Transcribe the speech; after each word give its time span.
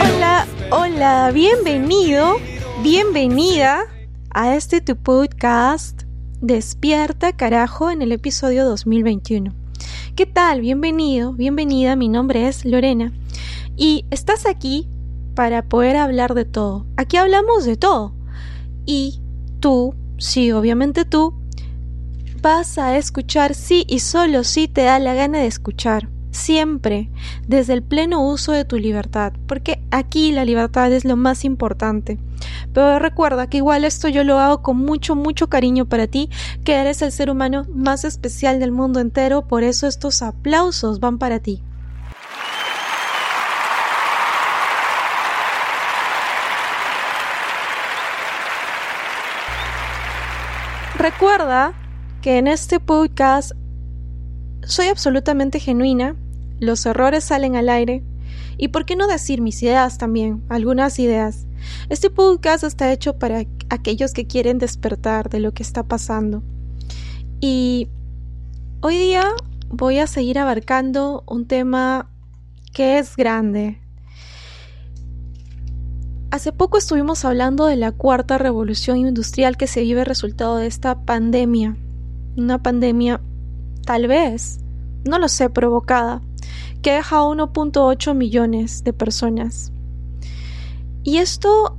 Hola, 0.00 0.46
hola, 0.70 1.30
bienvenido, 1.32 2.36
bienvenida 2.82 3.80
a 4.30 4.54
este 4.54 4.80
tu 4.80 4.96
podcast 4.96 6.02
Despierta 6.40 7.36
carajo 7.36 7.90
en 7.90 8.02
el 8.02 8.12
episodio 8.12 8.64
2021. 8.64 9.52
¿Qué 10.14 10.26
tal? 10.26 10.60
Bienvenido, 10.60 11.32
bienvenida, 11.32 11.96
mi 11.96 12.08
nombre 12.08 12.48
es 12.48 12.64
Lorena 12.64 13.12
y 13.76 14.04
estás 14.10 14.46
aquí 14.46 14.88
para 15.34 15.62
poder 15.62 15.96
hablar 15.96 16.34
de 16.34 16.44
todo. 16.44 16.86
Aquí 16.96 17.16
hablamos 17.16 17.64
de 17.64 17.76
todo 17.76 18.12
y 18.86 19.20
tú, 19.60 19.94
sí, 20.18 20.52
obviamente 20.52 21.04
tú, 21.04 21.34
vas 22.42 22.78
a 22.78 22.96
escuchar 22.96 23.54
sí 23.54 23.84
y 23.88 24.00
solo 24.00 24.44
si 24.44 24.68
te 24.68 24.82
da 24.82 24.98
la 24.98 25.14
gana 25.14 25.38
de 25.38 25.46
escuchar 25.46 26.08
siempre 26.30 27.08
desde 27.46 27.72
el 27.72 27.82
pleno 27.82 28.26
uso 28.26 28.52
de 28.52 28.64
tu 28.64 28.78
libertad, 28.78 29.32
porque 29.46 29.82
aquí 29.90 30.32
la 30.32 30.44
libertad 30.44 30.92
es 30.92 31.04
lo 31.04 31.16
más 31.16 31.44
importante. 31.44 32.18
Pero 32.72 32.98
recuerda 32.98 33.48
que 33.48 33.58
igual 33.58 33.84
esto 33.84 34.08
yo 34.08 34.24
lo 34.24 34.38
hago 34.38 34.62
con 34.62 34.76
mucho, 34.76 35.14
mucho 35.14 35.48
cariño 35.48 35.86
para 35.86 36.06
ti, 36.06 36.30
que 36.64 36.74
eres 36.74 37.02
el 37.02 37.12
ser 37.12 37.30
humano 37.30 37.66
más 37.74 38.04
especial 38.04 38.60
del 38.60 38.72
mundo 38.72 39.00
entero, 39.00 39.42
por 39.42 39.62
eso 39.62 39.86
estos 39.86 40.22
aplausos 40.22 41.00
van 41.00 41.18
para 41.18 41.38
ti. 41.40 41.62
Recuerda 51.00 51.72
que 52.20 52.36
en 52.36 52.46
este 52.46 52.78
podcast 52.78 53.52
soy 54.64 54.86
absolutamente 54.86 55.60
genuina, 55.60 56.16
los 56.58 56.84
errores 56.86 57.24
salen 57.24 57.56
al 57.56 57.68
aire 57.68 58.02
y 58.56 58.68
por 58.68 58.84
qué 58.84 58.94
no 58.94 59.06
decir 59.06 59.40
mis 59.40 59.62
ideas 59.62 59.98
también, 59.98 60.42
algunas 60.48 60.98
ideas. 60.98 61.46
Este 61.88 62.10
podcast 62.10 62.64
está 62.64 62.92
hecho 62.92 63.18
para 63.18 63.44
aquellos 63.70 64.12
que 64.12 64.26
quieren 64.26 64.58
despertar 64.58 65.30
de 65.30 65.40
lo 65.40 65.52
que 65.52 65.62
está 65.62 65.82
pasando. 65.82 66.42
Y 67.40 67.88
hoy 68.82 68.98
día 68.98 69.24
voy 69.70 69.98
a 69.98 70.06
seguir 70.06 70.38
abarcando 70.38 71.24
un 71.26 71.46
tema 71.46 72.10
que 72.74 72.98
es 72.98 73.16
grande. 73.16 73.80
Hace 76.30 76.52
poco 76.52 76.78
estuvimos 76.78 77.24
hablando 77.24 77.66
de 77.66 77.76
la 77.76 77.92
cuarta 77.92 78.38
revolución 78.38 78.98
industrial 78.98 79.56
que 79.56 79.66
se 79.66 79.80
vive 79.80 80.04
resultado 80.04 80.58
de 80.58 80.66
esta 80.66 81.04
pandemia. 81.04 81.76
Una 82.36 82.62
pandemia 82.62 83.20
tal 83.90 84.06
vez, 84.06 84.60
no 85.04 85.18
lo 85.18 85.26
sé, 85.26 85.50
provocada, 85.50 86.22
que 86.80 86.92
deja 86.92 87.16
a 87.16 87.22
1.8 87.22 88.14
millones 88.14 88.84
de 88.84 88.92
personas. 88.92 89.72
Y 91.02 91.16
esto, 91.16 91.76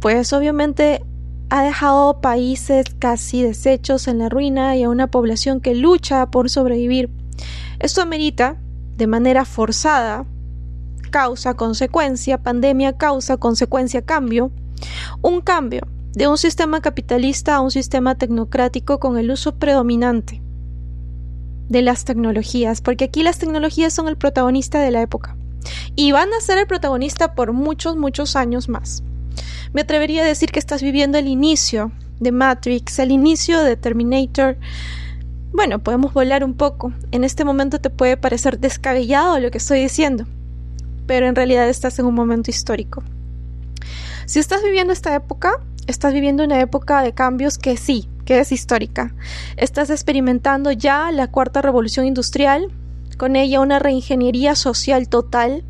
pues 0.00 0.34
obviamente 0.34 1.02
ha 1.48 1.62
dejado 1.62 2.20
países 2.20 2.94
casi 2.98 3.42
deshechos 3.42 4.06
en 4.06 4.18
la 4.18 4.28
ruina 4.28 4.76
y 4.76 4.82
a 4.82 4.90
una 4.90 5.06
población 5.06 5.62
que 5.62 5.74
lucha 5.74 6.26
por 6.26 6.50
sobrevivir. 6.50 7.08
Esto 7.78 8.02
amerita, 8.02 8.58
de 8.98 9.06
manera 9.06 9.46
forzada, 9.46 10.26
causa, 11.10 11.54
consecuencia, 11.54 12.42
pandemia, 12.42 12.98
causa, 12.98 13.38
consecuencia, 13.38 14.02
cambio, 14.02 14.50
un 15.22 15.40
cambio 15.40 15.88
de 16.12 16.28
un 16.28 16.36
sistema 16.36 16.82
capitalista 16.82 17.54
a 17.54 17.62
un 17.62 17.70
sistema 17.70 18.14
tecnocrático 18.16 19.00
con 19.00 19.16
el 19.16 19.30
uso 19.30 19.54
predominante 19.54 20.42
de 21.68 21.82
las 21.82 22.04
tecnologías, 22.04 22.80
porque 22.80 23.04
aquí 23.04 23.22
las 23.22 23.38
tecnologías 23.38 23.92
son 23.92 24.08
el 24.08 24.16
protagonista 24.16 24.80
de 24.80 24.90
la 24.90 25.02
época 25.02 25.36
y 25.96 26.12
van 26.12 26.32
a 26.32 26.40
ser 26.40 26.58
el 26.58 26.66
protagonista 26.66 27.34
por 27.34 27.52
muchos, 27.52 27.96
muchos 27.96 28.36
años 28.36 28.68
más. 28.68 29.02
Me 29.72 29.82
atrevería 29.82 30.22
a 30.22 30.26
decir 30.26 30.50
que 30.50 30.58
estás 30.58 30.82
viviendo 30.82 31.18
el 31.18 31.28
inicio 31.28 31.92
de 32.20 32.32
Matrix, 32.32 32.98
el 32.98 33.10
inicio 33.10 33.62
de 33.62 33.76
Terminator. 33.76 34.56
Bueno, 35.52 35.78
podemos 35.78 36.12
volar 36.12 36.44
un 36.44 36.54
poco. 36.54 36.92
En 37.10 37.24
este 37.24 37.44
momento 37.44 37.80
te 37.80 37.90
puede 37.90 38.16
parecer 38.16 38.58
descabellado 38.58 39.38
lo 39.38 39.50
que 39.50 39.58
estoy 39.58 39.80
diciendo, 39.80 40.26
pero 41.06 41.26
en 41.26 41.34
realidad 41.34 41.68
estás 41.68 41.98
en 41.98 42.06
un 42.06 42.14
momento 42.14 42.50
histórico. 42.50 43.02
Si 44.26 44.38
estás 44.38 44.62
viviendo 44.62 44.92
esta 44.92 45.14
época, 45.14 45.60
estás 45.86 46.12
viviendo 46.12 46.44
una 46.44 46.60
época 46.60 47.02
de 47.02 47.12
cambios 47.12 47.58
que 47.58 47.76
sí, 47.76 48.08
que 48.28 48.40
es 48.40 48.52
histórica. 48.52 49.14
Estás 49.56 49.88
experimentando 49.88 50.70
ya 50.70 51.10
la 51.12 51.28
cuarta 51.28 51.62
revolución 51.62 52.04
industrial, 52.04 52.70
con 53.16 53.36
ella 53.36 53.60
una 53.60 53.78
reingeniería 53.78 54.54
social 54.54 55.08
total, 55.08 55.64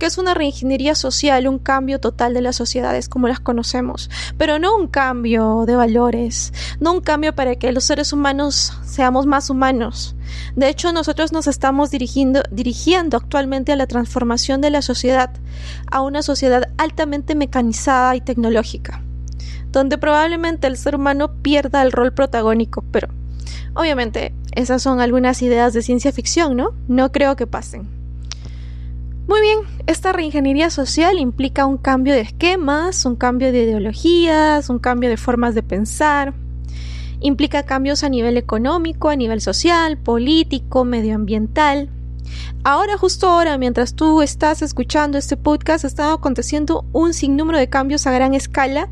que 0.00 0.06
es 0.06 0.18
una 0.18 0.34
reingeniería 0.34 0.96
social, 0.96 1.46
un 1.46 1.60
cambio 1.60 2.00
total 2.00 2.34
de 2.34 2.40
las 2.40 2.56
sociedades 2.56 3.08
como 3.08 3.28
las 3.28 3.38
conocemos, 3.38 4.10
pero 4.36 4.58
no 4.58 4.74
un 4.74 4.88
cambio 4.88 5.66
de 5.68 5.76
valores, 5.76 6.52
no 6.80 6.94
un 6.94 7.00
cambio 7.00 7.32
para 7.32 7.54
que 7.54 7.70
los 7.70 7.84
seres 7.84 8.12
humanos 8.12 8.72
seamos 8.84 9.26
más 9.26 9.48
humanos. 9.48 10.16
De 10.56 10.68
hecho, 10.68 10.92
nosotros 10.92 11.30
nos 11.30 11.46
estamos 11.46 11.92
dirigiendo, 11.92 12.42
dirigiendo 12.50 13.18
actualmente 13.18 13.70
a 13.70 13.76
la 13.76 13.86
transformación 13.86 14.60
de 14.60 14.70
la 14.70 14.82
sociedad, 14.82 15.30
a 15.92 16.00
una 16.00 16.22
sociedad 16.22 16.70
altamente 16.76 17.36
mecanizada 17.36 18.16
y 18.16 18.20
tecnológica 18.20 19.00
donde 19.72 19.98
probablemente 19.98 20.66
el 20.66 20.76
ser 20.76 20.96
humano 20.96 21.32
pierda 21.42 21.82
el 21.82 21.92
rol 21.92 22.12
protagónico, 22.12 22.84
pero 22.90 23.08
obviamente 23.74 24.32
esas 24.52 24.82
son 24.82 25.00
algunas 25.00 25.42
ideas 25.42 25.72
de 25.72 25.82
ciencia 25.82 26.12
ficción, 26.12 26.56
¿no? 26.56 26.72
No 26.88 27.12
creo 27.12 27.36
que 27.36 27.46
pasen. 27.46 28.00
Muy 29.28 29.40
bien, 29.42 29.58
esta 29.86 30.12
reingeniería 30.12 30.70
social 30.70 31.20
implica 31.20 31.64
un 31.64 31.76
cambio 31.76 32.14
de 32.14 32.20
esquemas, 32.20 33.04
un 33.04 33.14
cambio 33.14 33.52
de 33.52 33.62
ideologías, 33.62 34.68
un 34.68 34.80
cambio 34.80 35.08
de 35.08 35.16
formas 35.16 35.54
de 35.54 35.62
pensar, 35.62 36.34
implica 37.20 37.62
cambios 37.62 38.02
a 38.02 38.08
nivel 38.08 38.36
económico, 38.36 39.08
a 39.08 39.14
nivel 39.14 39.40
social, 39.40 39.98
político, 39.98 40.84
medioambiental. 40.84 41.90
Ahora, 42.64 42.98
justo 42.98 43.28
ahora, 43.28 43.56
mientras 43.56 43.94
tú 43.94 44.20
estás 44.20 44.62
escuchando 44.62 45.16
este 45.16 45.36
podcast, 45.36 45.84
están 45.84 46.12
aconteciendo 46.12 46.84
un 46.92 47.14
sinnúmero 47.14 47.58
de 47.58 47.68
cambios 47.68 48.06
a 48.08 48.12
gran 48.12 48.34
escala 48.34 48.88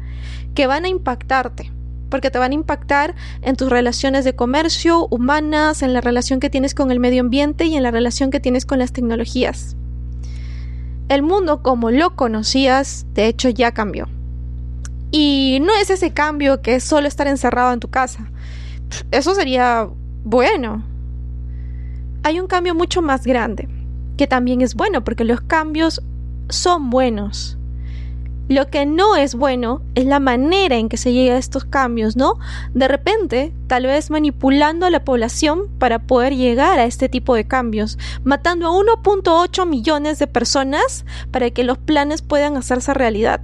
que 0.55 0.67
van 0.67 0.85
a 0.85 0.89
impactarte, 0.89 1.73
porque 2.11 2.31
te 2.31 2.39
van 2.39 2.53
a 2.53 2.55
impactar 2.55 3.15
en 3.43 3.57
tus 3.57 3.71
relaciones 3.71 4.25
de 4.25 4.35
comercio, 4.35 5.07
humanas, 5.11 5.83
en 5.83 5.93
la 5.93 6.01
relación 6.01 6.41
que 6.41 6.51
tienes 6.51 6.75
con 6.75 6.91
el 6.91 7.01
medio 7.01 7.21
ambiente 7.21 7.67
y 7.67 7.77
en 7.77 7.83
la 7.83 7.91
relación 7.91 8.31
que 8.31 8.41
tienes 8.41 8.67
con 8.67 8.79
las 8.79 8.93
tecnologías. 8.93 9.77
El 11.09 11.23
mundo 11.23 11.63
como 11.63 11.91
lo 11.91 12.17
conocías, 12.17 13.07
de 13.15 13.27
hecho, 13.27 13.49
ya 13.49 13.73
cambió. 13.73 14.09
Y 15.11 15.59
no 15.63 15.75
es 15.75 15.89
ese 15.91 16.13
cambio 16.13 16.61
que 16.61 16.75
es 16.75 16.85
solo 16.85 17.09
estar 17.09 17.27
encerrado 17.27 17.73
en 17.73 17.81
tu 17.81 17.89
casa. 17.89 18.31
Eso 19.11 19.35
sería 19.35 19.89
bueno. 20.25 20.85
Hay 22.23 22.41
un 22.41 22.47
cambio 22.47 22.75
mucho 22.75 23.01
más 23.01 23.25
grande, 23.25 23.69
que 24.17 24.27
también 24.27 24.61
es 24.61 24.75
bueno, 24.75 25.05
porque 25.05 25.25
los 25.25 25.41
cambios 25.41 26.03
son 26.49 26.91
buenos. 26.91 27.58
Lo 28.49 28.69
que 28.69 28.87
no 28.87 29.15
es 29.15 29.35
bueno 29.35 29.83
es 29.95 30.07
la 30.07 30.21
manera 30.21 30.77
en 30.77 30.89
que 30.89 30.97
se 30.97 31.13
llega 31.13 31.35
a 31.35 31.39
estos 31.39 31.67
cambios, 31.67 32.17
¿no? 32.17 32.39
De 32.73 32.89
repente, 32.89 33.53
tal 33.67 33.85
vez 33.85 34.11
manipulando 34.11 34.87
a 34.87 34.91
la 34.91 35.05
población 35.05 35.69
para 35.79 35.99
poder 35.99 36.35
llegar 36.35 36.79
a 36.79 36.87
este 36.87 37.11
tipo 37.11 37.35
de 37.35 37.47
cambios, 37.47 37.99
matando 38.25 38.69
a 38.69 38.71
1.8 38.71 39.67
millones 39.67 40.19
de 40.19 40.27
personas 40.27 41.05
para 41.31 41.51
que 41.51 41.63
los 41.63 41.77
planes 41.77 42.23
puedan 42.23 42.57
hacerse 42.57 42.95
realidad. 42.95 43.43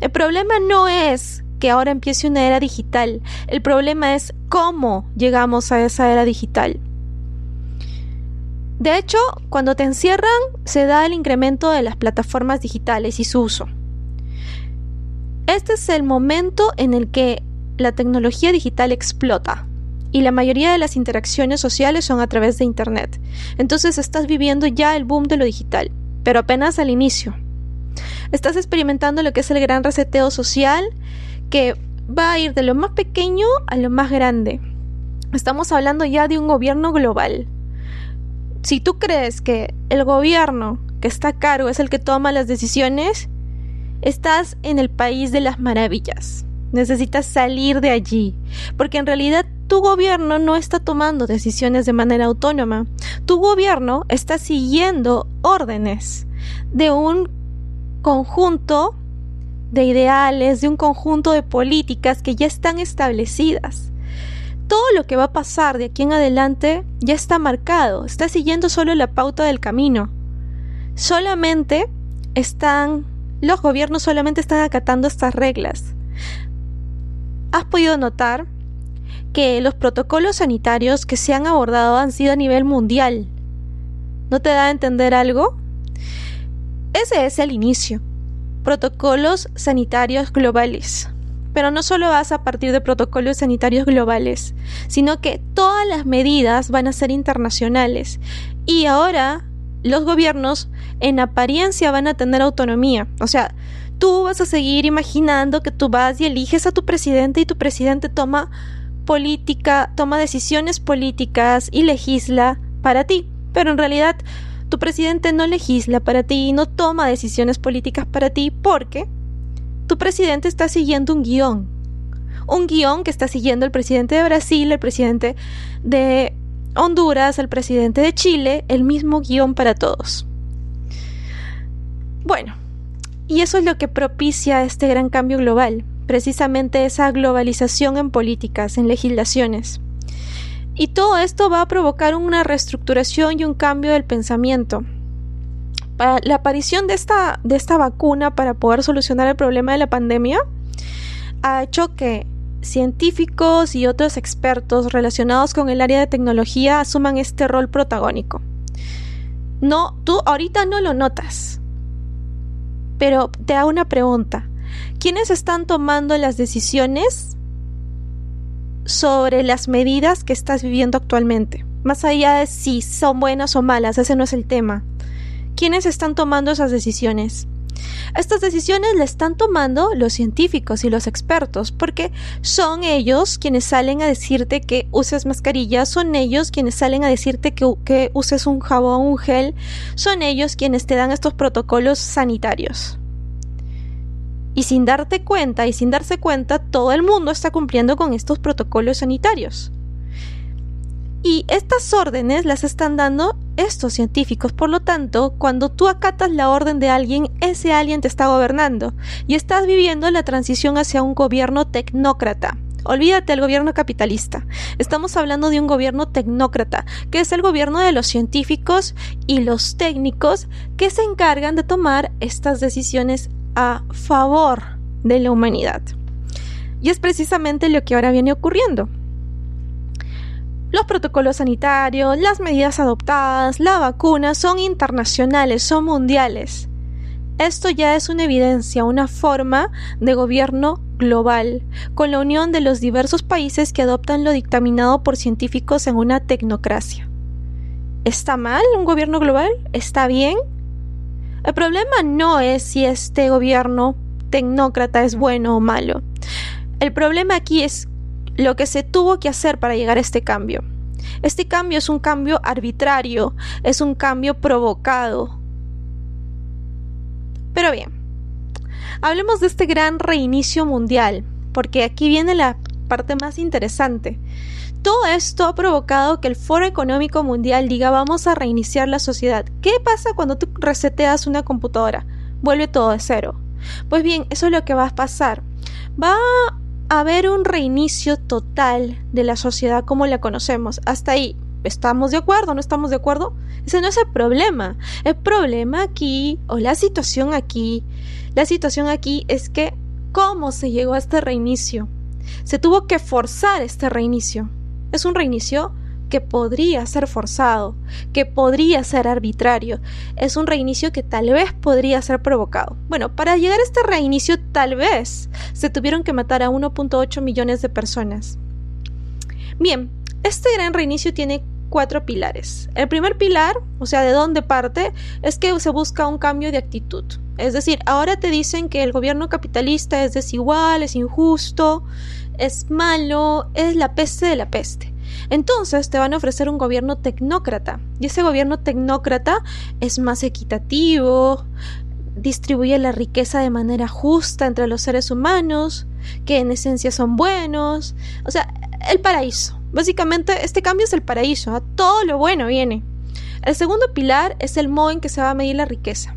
El 0.00 0.10
problema 0.10 0.54
no 0.60 0.88
es 0.88 1.44
que 1.60 1.70
ahora 1.70 1.90
empiece 1.90 2.28
una 2.28 2.46
era 2.46 2.60
digital, 2.60 3.20
el 3.46 3.60
problema 3.60 4.14
es 4.14 4.32
cómo 4.48 5.04
llegamos 5.16 5.70
a 5.70 5.84
esa 5.84 6.10
era 6.10 6.24
digital. 6.24 6.80
De 8.78 8.96
hecho, 8.96 9.18
cuando 9.48 9.74
te 9.74 9.82
encierran, 9.82 10.30
se 10.64 10.86
da 10.86 11.04
el 11.04 11.12
incremento 11.12 11.70
de 11.70 11.82
las 11.82 11.96
plataformas 11.96 12.60
digitales 12.60 13.18
y 13.18 13.24
su 13.24 13.40
uso. 13.40 13.68
Este 15.48 15.72
es 15.72 15.88
el 15.88 16.02
momento 16.02 16.72
en 16.76 16.94
el 16.94 17.08
que 17.08 17.42
la 17.76 17.92
tecnología 17.92 18.52
digital 18.52 18.92
explota. 18.92 19.64
y 20.10 20.22
la 20.22 20.32
mayoría 20.32 20.72
de 20.72 20.78
las 20.78 20.96
interacciones 20.96 21.60
sociales 21.60 22.02
son 22.06 22.20
a 22.20 22.26
través 22.28 22.56
de 22.56 22.64
Internet. 22.64 23.20
Entonces 23.58 23.98
estás 23.98 24.26
viviendo 24.26 24.66
ya 24.66 24.96
el 24.96 25.04
boom 25.04 25.24
de 25.24 25.36
lo 25.36 25.44
digital, 25.44 25.90
pero 26.22 26.40
apenas 26.40 26.78
al 26.78 26.88
inicio. 26.88 27.36
Estás 28.32 28.56
experimentando 28.56 29.22
lo 29.22 29.34
que 29.34 29.40
es 29.40 29.50
el 29.50 29.60
gran 29.60 29.84
reseteo 29.84 30.30
social 30.30 30.82
que 31.50 31.74
va 32.08 32.32
a 32.32 32.38
ir 32.38 32.54
de 32.54 32.62
lo 32.62 32.74
más 32.74 32.92
pequeño 32.92 33.46
a 33.66 33.76
lo 33.76 33.90
más 33.90 34.10
grande. 34.10 34.62
Estamos 35.34 35.72
hablando 35.72 36.06
ya 36.06 36.26
de 36.26 36.38
un 36.38 36.48
gobierno 36.48 36.92
global. 36.92 37.46
Si 38.62 38.80
tú 38.80 38.98
crees 38.98 39.40
que 39.40 39.74
el 39.88 40.04
gobierno 40.04 40.78
que 41.00 41.08
está 41.08 41.28
a 41.28 41.38
cargo 41.38 41.68
es 41.68 41.80
el 41.80 41.90
que 41.90 41.98
toma 41.98 42.32
las 42.32 42.46
decisiones, 42.46 43.28
estás 44.02 44.56
en 44.62 44.78
el 44.78 44.90
país 44.90 45.32
de 45.32 45.40
las 45.40 45.58
maravillas. 45.58 46.44
Necesitas 46.72 47.24
salir 47.24 47.80
de 47.80 47.90
allí, 47.90 48.34
porque 48.76 48.98
en 48.98 49.06
realidad 49.06 49.46
tu 49.68 49.80
gobierno 49.80 50.38
no 50.38 50.56
está 50.56 50.80
tomando 50.80 51.26
decisiones 51.26 51.86
de 51.86 51.92
manera 51.92 52.26
autónoma. 52.26 52.86
Tu 53.26 53.38
gobierno 53.38 54.04
está 54.08 54.38
siguiendo 54.38 55.26
órdenes 55.42 56.26
de 56.72 56.90
un 56.90 57.30
conjunto 58.02 58.94
de 59.70 59.84
ideales, 59.84 60.60
de 60.60 60.68
un 60.68 60.76
conjunto 60.76 61.32
de 61.32 61.42
políticas 61.42 62.22
que 62.22 62.34
ya 62.34 62.46
están 62.46 62.78
establecidas. 62.78 63.92
Todo 64.68 64.84
lo 64.94 65.06
que 65.06 65.16
va 65.16 65.24
a 65.24 65.32
pasar 65.32 65.78
de 65.78 65.86
aquí 65.86 66.02
en 66.02 66.12
adelante 66.12 66.84
ya 67.00 67.14
está 67.14 67.38
marcado, 67.38 68.04
está 68.04 68.28
siguiendo 68.28 68.68
solo 68.68 68.94
la 68.94 69.06
pauta 69.06 69.44
del 69.44 69.60
camino. 69.60 70.10
Solamente 70.94 71.88
están, 72.34 73.06
los 73.40 73.62
gobiernos 73.62 74.02
solamente 74.02 74.42
están 74.42 74.60
acatando 74.60 75.08
estas 75.08 75.34
reglas. 75.34 75.94
¿Has 77.50 77.64
podido 77.64 77.96
notar 77.96 78.46
que 79.32 79.60
los 79.62 79.74
protocolos 79.74 80.36
sanitarios 80.36 81.06
que 81.06 81.16
se 81.16 81.32
han 81.32 81.46
abordado 81.46 81.96
han 81.96 82.12
sido 82.12 82.32
a 82.32 82.36
nivel 82.36 82.64
mundial? 82.64 83.26
¿No 84.30 84.40
te 84.40 84.50
da 84.50 84.66
a 84.66 84.70
entender 84.70 85.14
algo? 85.14 85.56
Ese 86.92 87.24
es 87.24 87.38
el 87.38 87.52
inicio. 87.52 88.02
Protocolos 88.64 89.48
sanitarios 89.54 90.30
globales. 90.30 91.08
Pero 91.58 91.72
no 91.72 91.82
solo 91.82 92.08
vas 92.08 92.30
a 92.30 92.44
partir 92.44 92.70
de 92.70 92.80
protocolos 92.80 93.38
sanitarios 93.38 93.84
globales, 93.84 94.54
sino 94.86 95.20
que 95.20 95.40
todas 95.54 95.84
las 95.88 96.06
medidas 96.06 96.70
van 96.70 96.86
a 96.86 96.92
ser 96.92 97.10
internacionales. 97.10 98.20
Y 98.64 98.86
ahora 98.86 99.44
los 99.82 100.04
gobiernos 100.04 100.68
en 101.00 101.18
apariencia 101.18 101.90
van 101.90 102.06
a 102.06 102.14
tener 102.14 102.42
autonomía. 102.42 103.08
O 103.20 103.26
sea, 103.26 103.56
tú 103.98 104.22
vas 104.22 104.40
a 104.40 104.46
seguir 104.46 104.86
imaginando 104.86 105.60
que 105.60 105.72
tú 105.72 105.88
vas 105.88 106.20
y 106.20 106.26
eliges 106.26 106.64
a 106.64 106.70
tu 106.70 106.84
presidente 106.84 107.40
y 107.40 107.44
tu 107.44 107.58
presidente 107.58 108.08
toma 108.08 108.52
política, 109.04 109.90
toma 109.96 110.16
decisiones 110.16 110.78
políticas 110.78 111.70
y 111.72 111.82
legisla 111.82 112.60
para 112.82 113.02
ti. 113.02 113.26
Pero 113.52 113.72
en 113.72 113.78
realidad 113.78 114.14
tu 114.68 114.78
presidente 114.78 115.32
no 115.32 115.44
legisla 115.48 115.98
para 115.98 116.22
ti 116.22 116.52
no 116.52 116.66
toma 116.66 117.08
decisiones 117.08 117.58
políticas 117.58 118.06
para 118.06 118.30
ti 118.30 118.52
porque 118.52 119.08
tu 119.88 119.98
presidente 119.98 120.46
está 120.46 120.68
siguiendo 120.68 121.14
un 121.14 121.22
guion. 121.22 121.66
Un 122.46 122.66
guion 122.66 123.02
que 123.02 123.10
está 123.10 123.26
siguiendo 123.26 123.66
el 123.66 123.72
presidente 123.72 124.14
de 124.14 124.22
Brasil, 124.22 124.70
el 124.70 124.78
presidente 124.78 125.34
de 125.82 126.34
Honduras, 126.76 127.38
el 127.38 127.48
presidente 127.48 128.02
de 128.02 128.14
Chile, 128.14 128.64
el 128.68 128.84
mismo 128.84 129.20
guion 129.20 129.54
para 129.54 129.74
todos. 129.74 130.26
Bueno, 132.22 132.54
y 133.26 133.40
eso 133.40 133.58
es 133.58 133.64
lo 133.64 133.78
que 133.78 133.88
propicia 133.88 134.62
este 134.62 134.88
gran 134.88 135.08
cambio 135.08 135.38
global, 135.38 135.84
precisamente 136.06 136.84
esa 136.84 137.10
globalización 137.10 137.96
en 137.96 138.10
políticas, 138.10 138.78
en 138.78 138.88
legislaciones. 138.88 139.80
Y 140.74 140.88
todo 140.88 141.16
esto 141.16 141.50
va 141.50 141.62
a 141.62 141.68
provocar 141.68 142.14
una 142.14 142.44
reestructuración 142.44 143.40
y 143.40 143.44
un 143.44 143.54
cambio 143.54 143.92
del 143.92 144.04
pensamiento. 144.04 144.84
La 145.98 146.34
aparición 146.34 146.86
de 146.86 146.94
esta, 146.94 147.40
de 147.42 147.56
esta 147.56 147.76
vacuna 147.76 148.34
para 148.34 148.54
poder 148.54 148.82
solucionar 148.82 149.28
el 149.28 149.36
problema 149.36 149.72
de 149.72 149.78
la 149.78 149.88
pandemia 149.88 150.38
ha 151.42 151.62
hecho 151.62 151.94
que 151.94 152.26
científicos 152.62 153.74
y 153.74 153.86
otros 153.86 154.16
expertos 154.16 154.92
relacionados 154.92 155.54
con 155.54 155.68
el 155.70 155.80
área 155.80 156.00
de 156.00 156.06
tecnología 156.06 156.80
asuman 156.80 157.18
este 157.18 157.48
rol 157.48 157.68
protagónico. 157.68 158.40
No, 159.60 159.96
tú 160.04 160.20
ahorita 160.24 160.66
no 160.66 160.80
lo 160.80 160.94
notas. 160.94 161.60
Pero 162.98 163.30
te 163.46 163.54
hago 163.54 163.68
una 163.68 163.86
pregunta. 163.86 164.48
¿Quiénes 164.98 165.30
están 165.30 165.66
tomando 165.66 166.16
las 166.16 166.36
decisiones 166.36 167.38
sobre 168.88 169.42
las 169.42 169.68
medidas 169.68 170.24
que 170.24 170.32
estás 170.32 170.62
viviendo 170.62 170.96
actualmente. 170.96 171.64
Más 171.84 172.04
allá 172.04 172.34
de 172.36 172.46
si 172.46 172.80
son 172.80 173.20
buenas 173.20 173.54
o 173.54 173.62
malas, 173.62 173.98
ese 173.98 174.16
no 174.16 174.24
es 174.24 174.32
el 174.32 174.46
tema. 174.46 174.82
¿Quiénes 175.58 175.86
están 175.86 176.14
tomando 176.14 176.52
esas 176.52 176.70
decisiones? 176.70 177.48
Estas 178.16 178.40
decisiones 178.40 178.90
las 178.96 179.10
están 179.10 179.36
tomando 179.36 179.92
los 179.96 180.12
científicos 180.12 180.84
y 180.84 180.88
los 180.88 181.08
expertos, 181.08 181.72
porque 181.72 182.12
son 182.42 182.84
ellos 182.84 183.38
quienes 183.38 183.64
salen 183.64 184.00
a 184.00 184.06
decirte 184.06 184.60
que 184.60 184.86
uses 184.92 185.26
mascarillas, 185.26 185.88
son 185.88 186.14
ellos 186.14 186.52
quienes 186.52 186.76
salen 186.76 187.02
a 187.02 187.08
decirte 187.08 187.54
que, 187.54 187.74
que 187.84 188.12
uses 188.14 188.46
un 188.46 188.60
jabón, 188.60 189.04
un 189.04 189.18
gel, 189.18 189.56
son 189.96 190.22
ellos 190.22 190.54
quienes 190.54 190.86
te 190.86 190.94
dan 190.94 191.10
estos 191.10 191.34
protocolos 191.34 191.98
sanitarios 191.98 193.00
y 194.54 194.62
sin 194.62 194.84
darte 194.84 195.24
cuenta 195.24 195.66
y 195.66 195.72
sin 195.72 195.90
darse 195.90 196.18
cuenta 196.18 196.60
todo 196.60 196.92
el 196.92 197.02
mundo 197.02 197.32
está 197.32 197.50
cumpliendo 197.50 197.96
con 197.96 198.14
estos 198.14 198.38
protocolos 198.38 198.98
sanitarios. 198.98 199.72
Y 201.24 201.44
estas 201.48 201.92
órdenes 201.92 202.44
las 202.44 202.62
están 202.62 202.96
dando 202.96 203.36
estos 203.58 203.92
científicos. 203.92 204.52
Por 204.52 204.70
lo 204.70 204.80
tanto, 204.80 205.34
cuando 205.36 205.68
tú 205.68 205.88
acatas 205.88 206.30
la 206.30 206.48
orden 206.48 206.78
de 206.78 206.88
alguien, 206.88 207.30
ese 207.40 207.72
alguien 207.72 208.00
te 208.00 208.08
está 208.08 208.28
gobernando 208.28 208.94
y 209.26 209.34
estás 209.34 209.66
viviendo 209.66 210.10
la 210.10 210.22
transición 210.22 210.78
hacia 210.78 211.02
un 211.02 211.14
gobierno 211.14 211.66
tecnócrata. 211.66 212.56
Olvídate 212.84 213.32
del 213.32 213.40
gobierno 213.40 213.74
capitalista. 213.74 214.46
Estamos 214.78 215.16
hablando 215.16 215.50
de 215.50 215.60
un 215.60 215.66
gobierno 215.66 216.08
tecnócrata, 216.08 216.86
que 217.10 217.20
es 217.20 217.32
el 217.32 217.42
gobierno 217.42 217.80
de 217.80 217.92
los 217.92 218.06
científicos 218.06 218.94
y 219.26 219.40
los 219.40 219.76
técnicos 219.76 220.48
que 220.76 220.88
se 220.88 221.02
encargan 221.02 221.56
de 221.56 221.64
tomar 221.64 222.12
estas 222.20 222.60
decisiones 222.60 223.28
a 223.56 223.82
favor 223.90 224.62
de 225.02 225.18
la 225.18 225.32
humanidad. 225.32 225.82
Y 226.80 226.90
es 226.90 227.00
precisamente 227.00 227.68
lo 227.68 227.82
que 227.82 227.96
ahora 227.96 228.12
viene 228.12 228.32
ocurriendo. 228.32 228.88
Los 230.70 230.84
protocolos 230.84 231.36
sanitarios, 231.36 232.18
las 232.18 232.40
medidas 232.40 232.78
adoptadas, 232.78 233.58
la 233.58 233.78
vacuna 233.78 234.34
son 234.34 234.58
internacionales, 234.58 235.62
son 235.62 235.86
mundiales. 235.86 236.68
Esto 237.38 237.70
ya 237.70 237.96
es 237.96 238.10
una 238.10 238.24
evidencia, 238.24 238.84
una 238.84 239.08
forma 239.08 239.70
de 239.98 240.12
gobierno 240.12 240.80
global, 240.98 241.62
con 241.94 242.10
la 242.10 242.18
unión 242.18 242.52
de 242.52 242.60
los 242.60 242.80
diversos 242.80 243.22
países 243.22 243.72
que 243.72 243.82
adoptan 243.82 244.24
lo 244.24 244.32
dictaminado 244.32 245.02
por 245.02 245.16
científicos 245.16 245.86
en 245.86 245.96
una 245.96 246.20
tecnocracia. 246.20 247.08
¿Está 248.04 248.36
mal 248.36 248.62
un 248.76 248.84
gobierno 248.84 249.20
global? 249.20 249.50
¿Está 249.72 250.06
bien? 250.06 250.36
El 251.44 251.54
problema 251.54 252.02
no 252.04 252.40
es 252.40 252.62
si 252.62 252.84
este 252.84 253.30
gobierno 253.30 253.94
tecnócrata 254.28 255.02
es 255.04 255.14
bueno 255.14 255.56
o 255.56 255.60
malo. 255.60 256.02
El 256.80 256.92
problema 256.92 257.36
aquí 257.36 257.62
es 257.62 257.88
lo 258.38 258.56
que 258.56 258.66
se 258.66 258.82
tuvo 258.82 259.18
que 259.18 259.28
hacer 259.28 259.58
para 259.58 259.76
llegar 259.76 259.98
a 259.98 260.00
este 260.00 260.22
cambio. 260.22 260.62
Este 261.22 261.46
cambio 261.46 261.78
es 261.78 261.88
un 261.88 261.98
cambio 261.98 262.40
arbitrario, 262.44 263.34
es 263.64 263.80
un 263.80 263.94
cambio 263.94 264.34
provocado. 264.34 265.38
Pero 267.52 267.72
bien, 267.72 267.90
hablemos 269.02 269.40
de 269.40 269.48
este 269.48 269.66
gran 269.66 269.98
reinicio 269.98 270.64
mundial, 270.64 271.24
porque 271.52 271.82
aquí 271.82 272.08
viene 272.08 272.34
la 272.34 272.56
parte 272.86 273.16
más 273.16 273.38
interesante. 273.38 274.18
Todo 274.82 275.06
esto 275.06 275.44
ha 275.46 275.56
provocado 275.56 276.20
que 276.20 276.28
el 276.28 276.36
Foro 276.36 276.64
Económico 276.64 277.24
Mundial 277.24 277.68
diga 277.68 277.90
vamos 277.90 278.28
a 278.28 278.36
reiniciar 278.36 278.86
la 278.86 279.00
sociedad. 279.00 279.44
¿Qué 279.60 279.72
pasa 279.84 280.10
cuando 280.14 280.38
tú 280.38 280.48
reseteas 280.54 281.26
una 281.26 281.42
computadora? 281.42 282.06
Vuelve 282.40 282.68
todo 282.68 282.90
de 282.90 283.00
cero. 283.00 283.34
Pues 283.88 284.04
bien, 284.04 284.26
eso 284.30 284.46
es 284.46 284.52
lo 284.52 284.64
que 284.64 284.74
va 284.74 284.86
a 284.86 284.94
pasar. 284.94 285.42
Va 286.00 286.14
haber 286.88 287.28
un 287.28 287.44
reinicio 287.44 288.16
total 288.16 288.98
de 289.12 289.24
la 289.24 289.36
sociedad 289.36 289.84
como 289.84 290.06
la 290.06 290.20
conocemos. 290.20 290.80
Hasta 290.86 291.12
ahí, 291.12 291.36
¿estamos 291.64 292.10
de 292.10 292.16
acuerdo? 292.16 292.54
¿No 292.54 292.60
estamos 292.60 292.90
de 292.90 292.96
acuerdo? 292.96 293.34
Ese 293.66 293.80
no 293.80 293.88
es 293.88 293.96
el 293.96 294.10
problema. 294.12 294.76
El 295.04 295.16
problema 295.16 295.82
aquí, 295.82 296.38
o 296.46 296.58
la 296.58 296.74
situación 296.74 297.34
aquí, 297.34 297.84
la 298.34 298.46
situación 298.46 298.88
aquí 298.88 299.24
es 299.28 299.50
que 299.50 299.74
cómo 300.12 300.52
se 300.52 300.70
llegó 300.70 300.94
a 300.94 300.98
este 300.98 301.20
reinicio. 301.20 301.88
Se 302.44 302.58
tuvo 302.58 302.86
que 302.86 302.98
forzar 302.98 303.62
este 303.62 303.88
reinicio. 303.88 304.48
Es 304.92 305.04
un 305.04 305.14
reinicio 305.14 305.72
que 306.08 306.20
podría 306.20 306.84
ser 306.86 307.06
forzado, 307.06 307.74
que 308.12 308.26
podría 308.26 308.82
ser 308.84 309.08
arbitrario, 309.08 309.80
es 310.16 310.36
un 310.36 310.46
reinicio 310.46 310.92
que 310.92 311.02
tal 311.02 311.30
vez 311.30 311.52
podría 311.52 312.00
ser 312.02 312.22
provocado. 312.22 312.76
Bueno, 312.88 313.14
para 313.14 313.36
llegar 313.36 313.60
a 313.60 313.62
este 313.62 313.82
reinicio 313.82 314.36
tal 314.52 314.76
vez 314.76 315.28
se 315.52 315.70
tuvieron 315.70 316.02
que 316.02 316.12
matar 316.12 316.42
a 316.42 316.50
1.8 316.50 317.20
millones 317.22 317.62
de 317.62 317.68
personas. 317.68 318.38
Bien, 319.58 319.90
Este 320.24 320.48
gran 320.54 320.74
reinicio 320.74 321.14
tiene 321.14 321.42
cuatro 321.68 322.04
pilares. 322.04 322.68
El 322.74 322.88
primer 322.88 323.16
pilar, 323.16 323.56
o 323.78 323.86
sea, 323.86 324.02
de 324.02 324.12
dónde 324.12 324.42
parte, 324.42 324.92
es 325.22 325.38
que 325.38 325.58
se 325.60 325.70
busca 325.70 326.06
un 326.06 326.18
cambio 326.18 326.50
de 326.50 326.58
actitud. 326.58 327.04
Es 327.36 327.52
decir, 327.52 327.78
ahora 327.86 328.18
te 328.18 328.30
dicen 328.30 328.68
que 328.68 328.82
el 328.82 328.92
gobierno 328.92 329.28
capitalista 329.28 330.04
es 330.04 330.12
desigual, 330.12 330.82
es 330.82 330.96
injusto, 330.96 331.84
es 332.36 332.68
malo, 332.70 333.48
es 333.54 333.76
la 333.76 333.94
peste 333.94 334.26
de 334.26 334.36
la 334.36 334.50
peste. 334.50 334.92
Entonces 335.30 335.90
te 335.90 335.98
van 335.98 336.14
a 336.14 336.16
ofrecer 336.16 336.48
un 336.48 336.58
gobierno 336.58 336.96
tecnócrata. 336.96 337.80
Y 338.00 338.06
ese 338.06 338.22
gobierno 338.22 338.58
tecnócrata 338.58 339.42
es 339.80 339.98
más 339.98 340.22
equitativo, 340.22 341.44
distribuye 342.16 342.78
la 342.78 342.92
riqueza 342.92 343.40
de 343.40 343.50
manera 343.50 343.88
justa 343.88 344.46
entre 344.46 344.66
los 344.66 344.82
seres 344.82 345.10
humanos, 345.10 345.86
que 346.24 346.38
en 346.38 346.50
esencia 346.50 346.90
son 346.90 347.16
buenos. 347.16 347.94
O 348.24 348.30
sea, 348.30 348.52
el 348.90 349.00
paraíso. 349.00 349.58
Básicamente, 349.72 350.44
este 350.44 350.62
cambio 350.62 350.84
es 350.84 350.92
el 350.92 351.02
paraíso. 351.02 351.54
A 351.54 351.60
todo 351.60 352.04
lo 352.04 352.18
bueno 352.18 352.46
viene. 352.46 352.82
El 353.44 353.54
segundo 353.54 353.92
pilar 353.92 354.36
es 354.40 354.56
el 354.56 354.68
modo 354.68 354.90
en 354.90 355.00
que 355.00 355.08
se 355.08 355.20
va 355.20 355.30
a 355.30 355.34
medir 355.34 355.56
la 355.56 355.64
riqueza. 355.64 356.14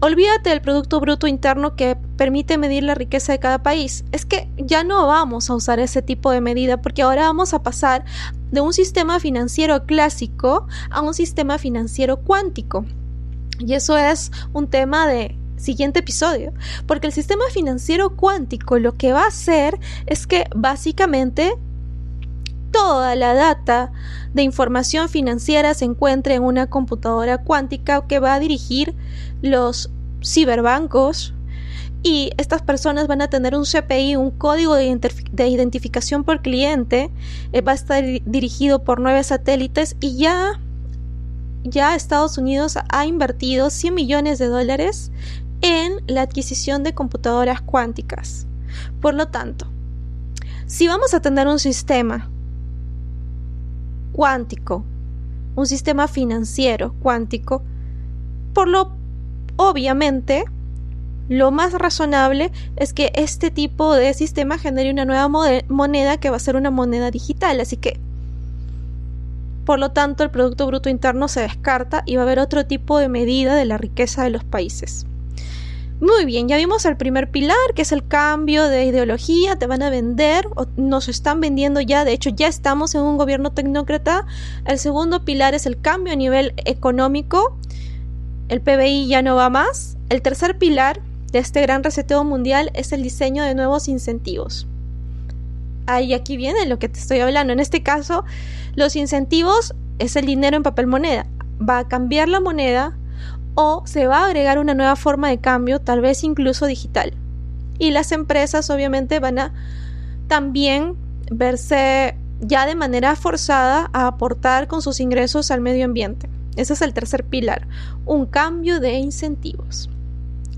Olvídate 0.00 0.50
del 0.50 0.60
Producto 0.60 1.00
Bruto 1.00 1.26
Interno 1.26 1.74
que 1.74 1.96
permite 2.16 2.56
medir 2.56 2.84
la 2.84 2.94
riqueza 2.94 3.32
de 3.32 3.40
cada 3.40 3.64
país. 3.64 4.04
Es 4.12 4.24
que 4.24 4.48
ya 4.56 4.84
no 4.84 5.08
vamos 5.08 5.50
a 5.50 5.56
usar 5.56 5.80
ese 5.80 6.02
tipo 6.02 6.30
de 6.30 6.40
medida 6.40 6.80
porque 6.80 7.02
ahora 7.02 7.22
vamos 7.22 7.52
a 7.52 7.64
pasar 7.64 8.04
de 8.52 8.60
un 8.60 8.72
sistema 8.72 9.18
financiero 9.18 9.86
clásico 9.86 10.68
a 10.90 11.02
un 11.02 11.14
sistema 11.14 11.58
financiero 11.58 12.18
cuántico. 12.18 12.84
Y 13.58 13.74
eso 13.74 13.98
es 13.98 14.30
un 14.52 14.68
tema 14.68 15.08
de 15.08 15.36
siguiente 15.56 15.98
episodio, 15.98 16.52
porque 16.86 17.08
el 17.08 17.12
sistema 17.12 17.44
financiero 17.52 18.10
cuántico 18.10 18.78
lo 18.78 18.94
que 18.96 19.12
va 19.12 19.24
a 19.24 19.28
hacer 19.28 19.80
es 20.06 20.28
que 20.28 20.44
básicamente 20.54 21.58
toda 22.70 23.14
la 23.16 23.34
data 23.34 23.92
de 24.34 24.42
información 24.42 25.08
financiera 25.08 25.74
se 25.74 25.84
encuentre 25.84 26.34
en 26.34 26.42
una 26.42 26.68
computadora 26.68 27.38
cuántica 27.38 28.06
que 28.06 28.18
va 28.18 28.34
a 28.34 28.40
dirigir 28.40 28.94
los 29.42 29.90
ciberbancos 30.22 31.34
y 32.02 32.30
estas 32.36 32.62
personas 32.62 33.08
van 33.08 33.22
a 33.22 33.28
tener 33.28 33.56
un 33.56 33.64
CPI, 33.64 34.16
un 34.16 34.30
código 34.30 34.74
de, 34.74 35.48
identificación 35.48 36.24
por 36.24 36.42
cliente, 36.42 37.10
eh, 37.52 37.60
va 37.60 37.72
a 37.72 37.74
estar 37.74 38.04
dirigido 38.24 38.84
por 38.84 39.00
nueve 39.00 39.22
satélites 39.24 39.96
y 40.00 40.16
ya, 40.16 40.60
ya 41.64 41.94
Estados 41.96 42.38
Unidos 42.38 42.78
ha 42.88 43.06
invertido 43.06 43.70
100 43.70 43.94
millones 43.94 44.38
de 44.38 44.46
dólares 44.46 45.10
en 45.60 46.00
la 46.06 46.22
adquisición 46.22 46.84
de 46.84 46.94
computadoras 46.94 47.60
cuánticas. 47.60 48.46
Por 49.00 49.14
lo 49.14 49.26
tanto, 49.26 49.66
si 50.66 50.86
vamos 50.86 51.14
a 51.14 51.20
tener 51.20 51.48
un 51.48 51.58
sistema 51.58 52.30
cuántico, 54.18 54.84
un 55.54 55.68
sistema 55.68 56.08
financiero 56.08 56.92
cuántico, 57.00 57.62
por 58.52 58.66
lo 58.66 58.90
obviamente, 59.54 60.44
lo 61.28 61.52
más 61.52 61.72
razonable 61.72 62.50
es 62.74 62.92
que 62.92 63.12
este 63.14 63.52
tipo 63.52 63.94
de 63.94 64.12
sistema 64.14 64.58
genere 64.58 64.90
una 64.90 65.04
nueva 65.04 65.28
moneda 65.68 66.16
que 66.16 66.30
va 66.30 66.36
a 66.36 66.40
ser 66.40 66.56
una 66.56 66.72
moneda 66.72 67.12
digital. 67.12 67.60
Así 67.60 67.76
que, 67.76 68.00
por 69.64 69.78
lo 69.78 69.92
tanto, 69.92 70.24
el 70.24 70.30
Producto 70.30 70.66
Bruto 70.66 70.88
Interno 70.88 71.28
se 71.28 71.42
descarta 71.42 72.02
y 72.04 72.16
va 72.16 72.22
a 72.22 72.24
haber 72.24 72.40
otro 72.40 72.66
tipo 72.66 72.98
de 72.98 73.08
medida 73.08 73.54
de 73.54 73.66
la 73.66 73.78
riqueza 73.78 74.24
de 74.24 74.30
los 74.30 74.42
países. 74.42 75.06
Muy 76.00 76.24
bien, 76.26 76.46
ya 76.46 76.56
vimos 76.56 76.84
el 76.84 76.96
primer 76.96 77.28
pilar, 77.28 77.56
que 77.74 77.82
es 77.82 77.90
el 77.90 78.06
cambio 78.06 78.68
de 78.68 78.84
ideología, 78.84 79.56
te 79.56 79.66
van 79.66 79.82
a 79.82 79.90
vender 79.90 80.46
o 80.54 80.66
nos 80.76 81.08
están 81.08 81.40
vendiendo 81.40 81.80
ya, 81.80 82.04
de 82.04 82.12
hecho 82.12 82.30
ya 82.30 82.46
estamos 82.46 82.94
en 82.94 83.00
un 83.00 83.16
gobierno 83.16 83.50
tecnócrata. 83.50 84.24
El 84.64 84.78
segundo 84.78 85.24
pilar 85.24 85.54
es 85.54 85.66
el 85.66 85.80
cambio 85.80 86.12
a 86.12 86.16
nivel 86.16 86.54
económico, 86.64 87.58
el 88.48 88.60
PBI 88.60 89.08
ya 89.08 89.22
no 89.22 89.34
va 89.34 89.50
más. 89.50 89.96
El 90.08 90.22
tercer 90.22 90.56
pilar 90.56 91.00
de 91.32 91.40
este 91.40 91.62
gran 91.62 91.82
reseteo 91.82 92.22
mundial 92.22 92.70
es 92.74 92.92
el 92.92 93.02
diseño 93.02 93.42
de 93.42 93.56
nuevos 93.56 93.88
incentivos. 93.88 94.68
Ahí 95.86 96.14
aquí 96.14 96.36
viene 96.36 96.66
lo 96.66 96.78
que 96.78 96.88
te 96.88 97.00
estoy 97.00 97.20
hablando. 97.20 97.52
En 97.52 97.60
este 97.60 97.82
caso, 97.82 98.24
los 98.76 98.94
incentivos 98.94 99.74
es 99.98 100.14
el 100.14 100.26
dinero 100.26 100.56
en 100.56 100.62
papel 100.62 100.86
moneda. 100.86 101.26
Va 101.60 101.78
a 101.78 101.88
cambiar 101.88 102.28
la 102.28 102.40
moneda 102.40 102.97
o 103.60 103.82
se 103.86 104.06
va 104.06 104.18
a 104.18 104.26
agregar 104.26 104.60
una 104.60 104.72
nueva 104.72 104.94
forma 104.94 105.30
de 105.30 105.38
cambio, 105.38 105.80
tal 105.80 106.00
vez 106.00 106.22
incluso 106.22 106.66
digital. 106.66 107.12
Y 107.80 107.90
las 107.90 108.12
empresas 108.12 108.70
obviamente 108.70 109.18
van 109.18 109.40
a 109.40 109.52
también 110.28 110.94
verse 111.28 112.14
ya 112.40 112.66
de 112.66 112.76
manera 112.76 113.16
forzada 113.16 113.90
a 113.92 114.06
aportar 114.06 114.68
con 114.68 114.80
sus 114.80 115.00
ingresos 115.00 115.50
al 115.50 115.60
medio 115.60 115.86
ambiente. 115.86 116.30
Ese 116.54 116.74
es 116.74 116.82
el 116.82 116.94
tercer 116.94 117.24
pilar, 117.24 117.66
un 118.06 118.26
cambio 118.26 118.78
de 118.78 118.92
incentivos. 118.92 119.90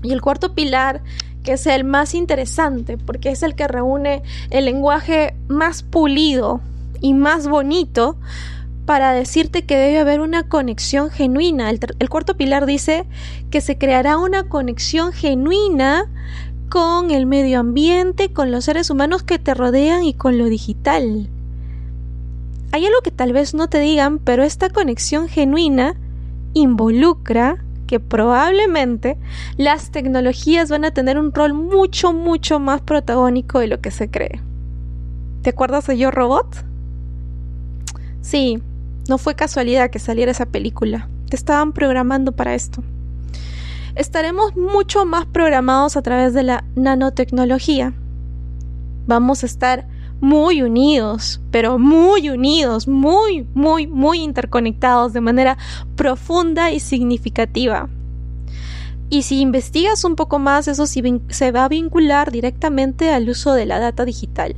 Y 0.03 0.11
el 0.11 0.21
cuarto 0.21 0.53
pilar, 0.53 1.01
que 1.41 1.53
es 1.53 1.65
el 1.65 1.83
más 1.83 2.13
interesante, 2.13 2.99
porque 2.99 3.31
es 3.31 3.41
el 3.41 3.55
que 3.55 3.67
reúne 3.67 4.21
el 4.51 4.65
lenguaje 4.65 5.33
más 5.47 5.81
pulido 5.81 6.61
y 6.99 7.15
más 7.15 7.47
bonito, 7.47 8.15
para 8.85 9.13
decirte 9.13 9.65
que 9.65 9.77
debe 9.77 9.99
haber 9.99 10.21
una 10.21 10.43
conexión 10.43 11.09
genuina. 11.09 11.69
El, 11.69 12.09
cuarto 12.09 12.35
pilar 12.35 12.65
dice 12.65 13.05
que 13.49 13.61
se 13.61 13.77
creará 13.77 14.17
una 14.17 14.43
conexión 14.43 15.13
genuina 15.13 16.09
con 16.69 17.11
el 17.11 17.25
medio 17.25 17.59
ambiente, 17.59 18.33
con 18.33 18.51
los 18.51 18.65
seres 18.65 18.89
humanos 18.89 19.23
que 19.23 19.39
te 19.39 19.53
rodean 19.53 20.03
y 20.03 20.13
con 20.13 20.37
lo 20.37 20.45
digital. 20.45 21.29
Hay 22.71 22.85
algo 22.85 23.01
que 23.03 23.11
tal 23.11 23.33
vez 23.33 23.53
no 23.53 23.67
te 23.67 23.79
digan, 23.79 24.19
pero 24.19 24.43
esta 24.43 24.69
conexión 24.69 25.27
genuina 25.27 25.95
involucra 26.53 27.63
que 27.87 27.99
probablemente 27.99 29.17
las 29.57 29.91
tecnologías 29.91 30.69
van 30.69 30.85
a 30.85 30.91
tener 30.91 31.19
un 31.19 31.33
rol 31.33 31.53
mucho, 31.53 32.13
mucho 32.13 32.59
más 32.59 32.79
protagónico 32.81 33.59
de 33.59 33.67
lo 33.67 33.81
que 33.81 33.91
se 33.91 34.09
cree. 34.09 34.41
¿Te 35.41 35.49
acuerdas 35.49 35.87
de 35.87 35.97
Yo 35.97 36.09
Robot? 36.09 36.63
Sí, 38.21 38.61
no 39.07 39.17
fue 39.17 39.35
casualidad 39.35 39.89
que 39.89 39.99
saliera 39.99 40.31
esa 40.31 40.45
película. 40.45 41.09
Te 41.29 41.35
estaban 41.35 41.73
programando 41.73 42.31
para 42.31 42.53
esto. 42.55 42.83
Estaremos 43.95 44.55
mucho 44.55 45.05
más 45.05 45.25
programados 45.25 45.97
a 45.97 46.01
través 46.01 46.33
de 46.33 46.43
la 46.43 46.63
nanotecnología. 46.75 47.93
Vamos 49.05 49.43
a 49.43 49.45
estar 49.45 49.87
muy 50.21 50.61
unidos, 50.61 51.41
pero 51.49 51.79
muy 51.79 52.29
unidos, 52.29 52.87
muy, 52.87 53.45
muy, 53.53 53.87
muy 53.87 54.19
interconectados 54.21 55.13
de 55.13 55.21
manera 55.21 55.57
profunda 55.95 56.71
y 56.71 56.79
significativa. 56.79 57.89
Y 59.09 59.23
si 59.23 59.41
investigas 59.41 60.05
un 60.05 60.15
poco 60.15 60.39
más, 60.39 60.69
eso 60.69 60.85
se 60.85 61.51
va 61.51 61.65
a 61.65 61.67
vincular 61.67 62.31
directamente 62.31 63.11
al 63.11 63.27
uso 63.27 63.53
de 63.53 63.65
la 63.65 63.77
data 63.77 64.05
digital. 64.05 64.55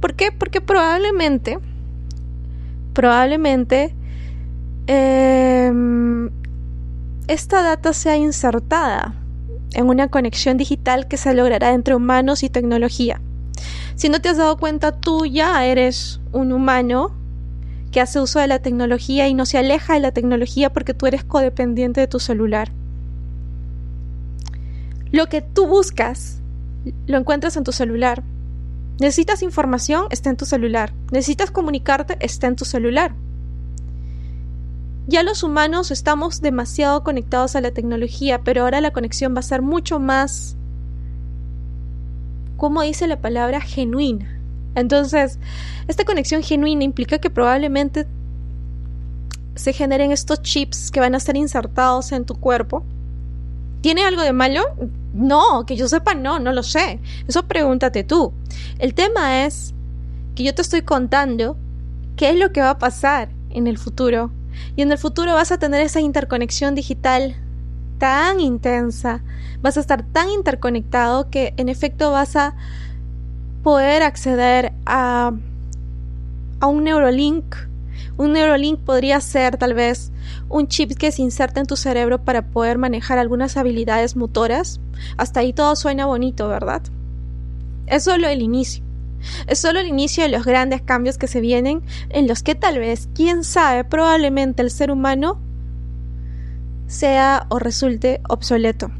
¿Por 0.00 0.14
qué? 0.14 0.32
Porque 0.32 0.62
probablemente, 0.62 1.58
probablemente, 2.92 3.94
em, 4.86 6.30
esta 7.28 7.62
data 7.62 7.92
sea 7.92 8.16
insertada 8.16 9.14
en 9.74 9.88
una 9.88 10.08
conexión 10.08 10.56
digital 10.56 11.06
que 11.06 11.16
se 11.16 11.32
logrará 11.34 11.72
entre 11.72 11.94
humanos 11.94 12.42
y 12.42 12.48
tecnología. 12.50 13.20
Si 13.94 14.08
no 14.08 14.20
te 14.20 14.28
has 14.28 14.36
dado 14.36 14.56
cuenta, 14.56 14.92
tú 14.92 15.26
ya 15.26 15.64
eres 15.64 16.20
un 16.32 16.52
humano 16.52 17.14
que 17.92 18.00
hace 18.00 18.20
uso 18.20 18.38
de 18.38 18.46
la 18.46 18.60
tecnología 18.60 19.28
y 19.28 19.34
no 19.34 19.46
se 19.46 19.58
aleja 19.58 19.94
de 19.94 20.00
la 20.00 20.12
tecnología 20.12 20.72
porque 20.72 20.94
tú 20.94 21.06
eres 21.06 21.24
codependiente 21.24 22.00
de 22.00 22.06
tu 22.06 22.20
celular. 22.20 22.72
Lo 25.12 25.26
que 25.26 25.42
tú 25.42 25.66
buscas, 25.66 26.40
lo 27.06 27.18
encuentras 27.18 27.56
en 27.56 27.64
tu 27.64 27.72
celular. 27.72 28.22
Necesitas 29.00 29.42
información, 29.42 30.06
está 30.10 30.30
en 30.30 30.36
tu 30.36 30.44
celular. 30.44 30.92
Necesitas 31.10 31.50
comunicarte, 31.50 32.16
está 32.20 32.46
en 32.46 32.56
tu 32.56 32.64
celular. 32.64 33.14
Ya 35.06 35.22
los 35.22 35.42
humanos 35.42 35.90
estamos 35.90 36.40
demasiado 36.40 37.02
conectados 37.02 37.56
a 37.56 37.60
la 37.60 37.72
tecnología, 37.72 38.42
pero 38.44 38.62
ahora 38.62 38.80
la 38.80 38.92
conexión 38.92 39.34
va 39.34 39.40
a 39.40 39.42
ser 39.42 39.62
mucho 39.62 39.98
más 39.98 40.56
como 42.60 42.82
dice 42.82 43.06
la 43.06 43.22
palabra 43.22 43.62
genuina. 43.62 44.38
Entonces, 44.74 45.38
esta 45.88 46.04
conexión 46.04 46.42
genuina 46.42 46.84
implica 46.84 47.18
que 47.18 47.30
probablemente 47.30 48.06
se 49.54 49.72
generen 49.72 50.12
estos 50.12 50.42
chips 50.42 50.90
que 50.90 51.00
van 51.00 51.14
a 51.14 51.20
ser 51.20 51.38
insertados 51.38 52.12
en 52.12 52.26
tu 52.26 52.34
cuerpo. 52.34 52.84
¿Tiene 53.80 54.04
algo 54.04 54.20
de 54.20 54.34
malo? 54.34 54.62
No, 55.12 55.64
que 55.66 55.76
yo 55.76 55.88
sepa, 55.88 56.14
no, 56.14 56.38
no 56.38 56.52
lo 56.52 56.62
sé. 56.62 57.00
Eso 57.26 57.44
pregúntate 57.44 58.04
tú. 58.04 58.32
El 58.78 58.94
tema 58.94 59.44
es 59.44 59.74
que 60.34 60.44
yo 60.44 60.54
te 60.54 60.62
estoy 60.62 60.82
contando 60.82 61.56
qué 62.16 62.30
es 62.30 62.36
lo 62.36 62.52
que 62.52 62.60
va 62.60 62.70
a 62.70 62.78
pasar 62.78 63.30
en 63.50 63.66
el 63.66 63.78
futuro. 63.78 64.30
Y 64.76 64.82
en 64.82 64.92
el 64.92 64.98
futuro 64.98 65.34
vas 65.34 65.52
a 65.52 65.58
tener 65.58 65.80
esa 65.80 66.00
interconexión 66.00 66.74
digital 66.74 67.34
tan 67.98 68.40
intensa, 68.40 69.22
vas 69.60 69.76
a 69.76 69.80
estar 69.80 70.02
tan 70.04 70.30
interconectado 70.30 71.28
que 71.28 71.52
en 71.58 71.68
efecto 71.68 72.10
vas 72.10 72.34
a 72.34 72.54
poder 73.62 74.02
acceder 74.02 74.72
a, 74.86 75.32
a 76.60 76.66
un 76.66 76.84
Neurolink. 76.84 77.54
Un 78.16 78.32
Neurolink 78.32 78.80
podría 78.80 79.20
ser 79.20 79.56
tal 79.56 79.74
vez 79.74 80.12
un 80.48 80.68
chip 80.68 80.92
que 80.92 81.12
se 81.12 81.22
inserta 81.22 81.60
en 81.60 81.66
tu 81.66 81.76
cerebro 81.76 82.22
para 82.24 82.48
poder 82.48 82.78
manejar 82.78 83.18
algunas 83.18 83.56
habilidades 83.56 84.16
motoras. 84.16 84.80
Hasta 85.16 85.40
ahí 85.40 85.52
todo 85.52 85.76
suena 85.76 86.06
bonito, 86.06 86.48
¿verdad? 86.48 86.82
Es 87.86 88.04
solo 88.04 88.28
el 88.28 88.42
inicio. 88.42 88.84
Es 89.46 89.58
solo 89.58 89.80
el 89.80 89.86
inicio 89.86 90.22
de 90.22 90.30
los 90.30 90.44
grandes 90.44 90.82
cambios 90.82 91.18
que 91.18 91.26
se 91.26 91.40
vienen, 91.40 91.82
en 92.08 92.26
los 92.26 92.42
que 92.42 92.54
tal 92.54 92.78
vez, 92.78 93.08
quién 93.14 93.44
sabe, 93.44 93.84
probablemente 93.84 94.62
el 94.62 94.70
ser 94.70 94.90
humano 94.90 95.38
sea 96.86 97.46
o 97.48 97.58
resulte 97.58 98.20
obsoleto. 98.28 98.90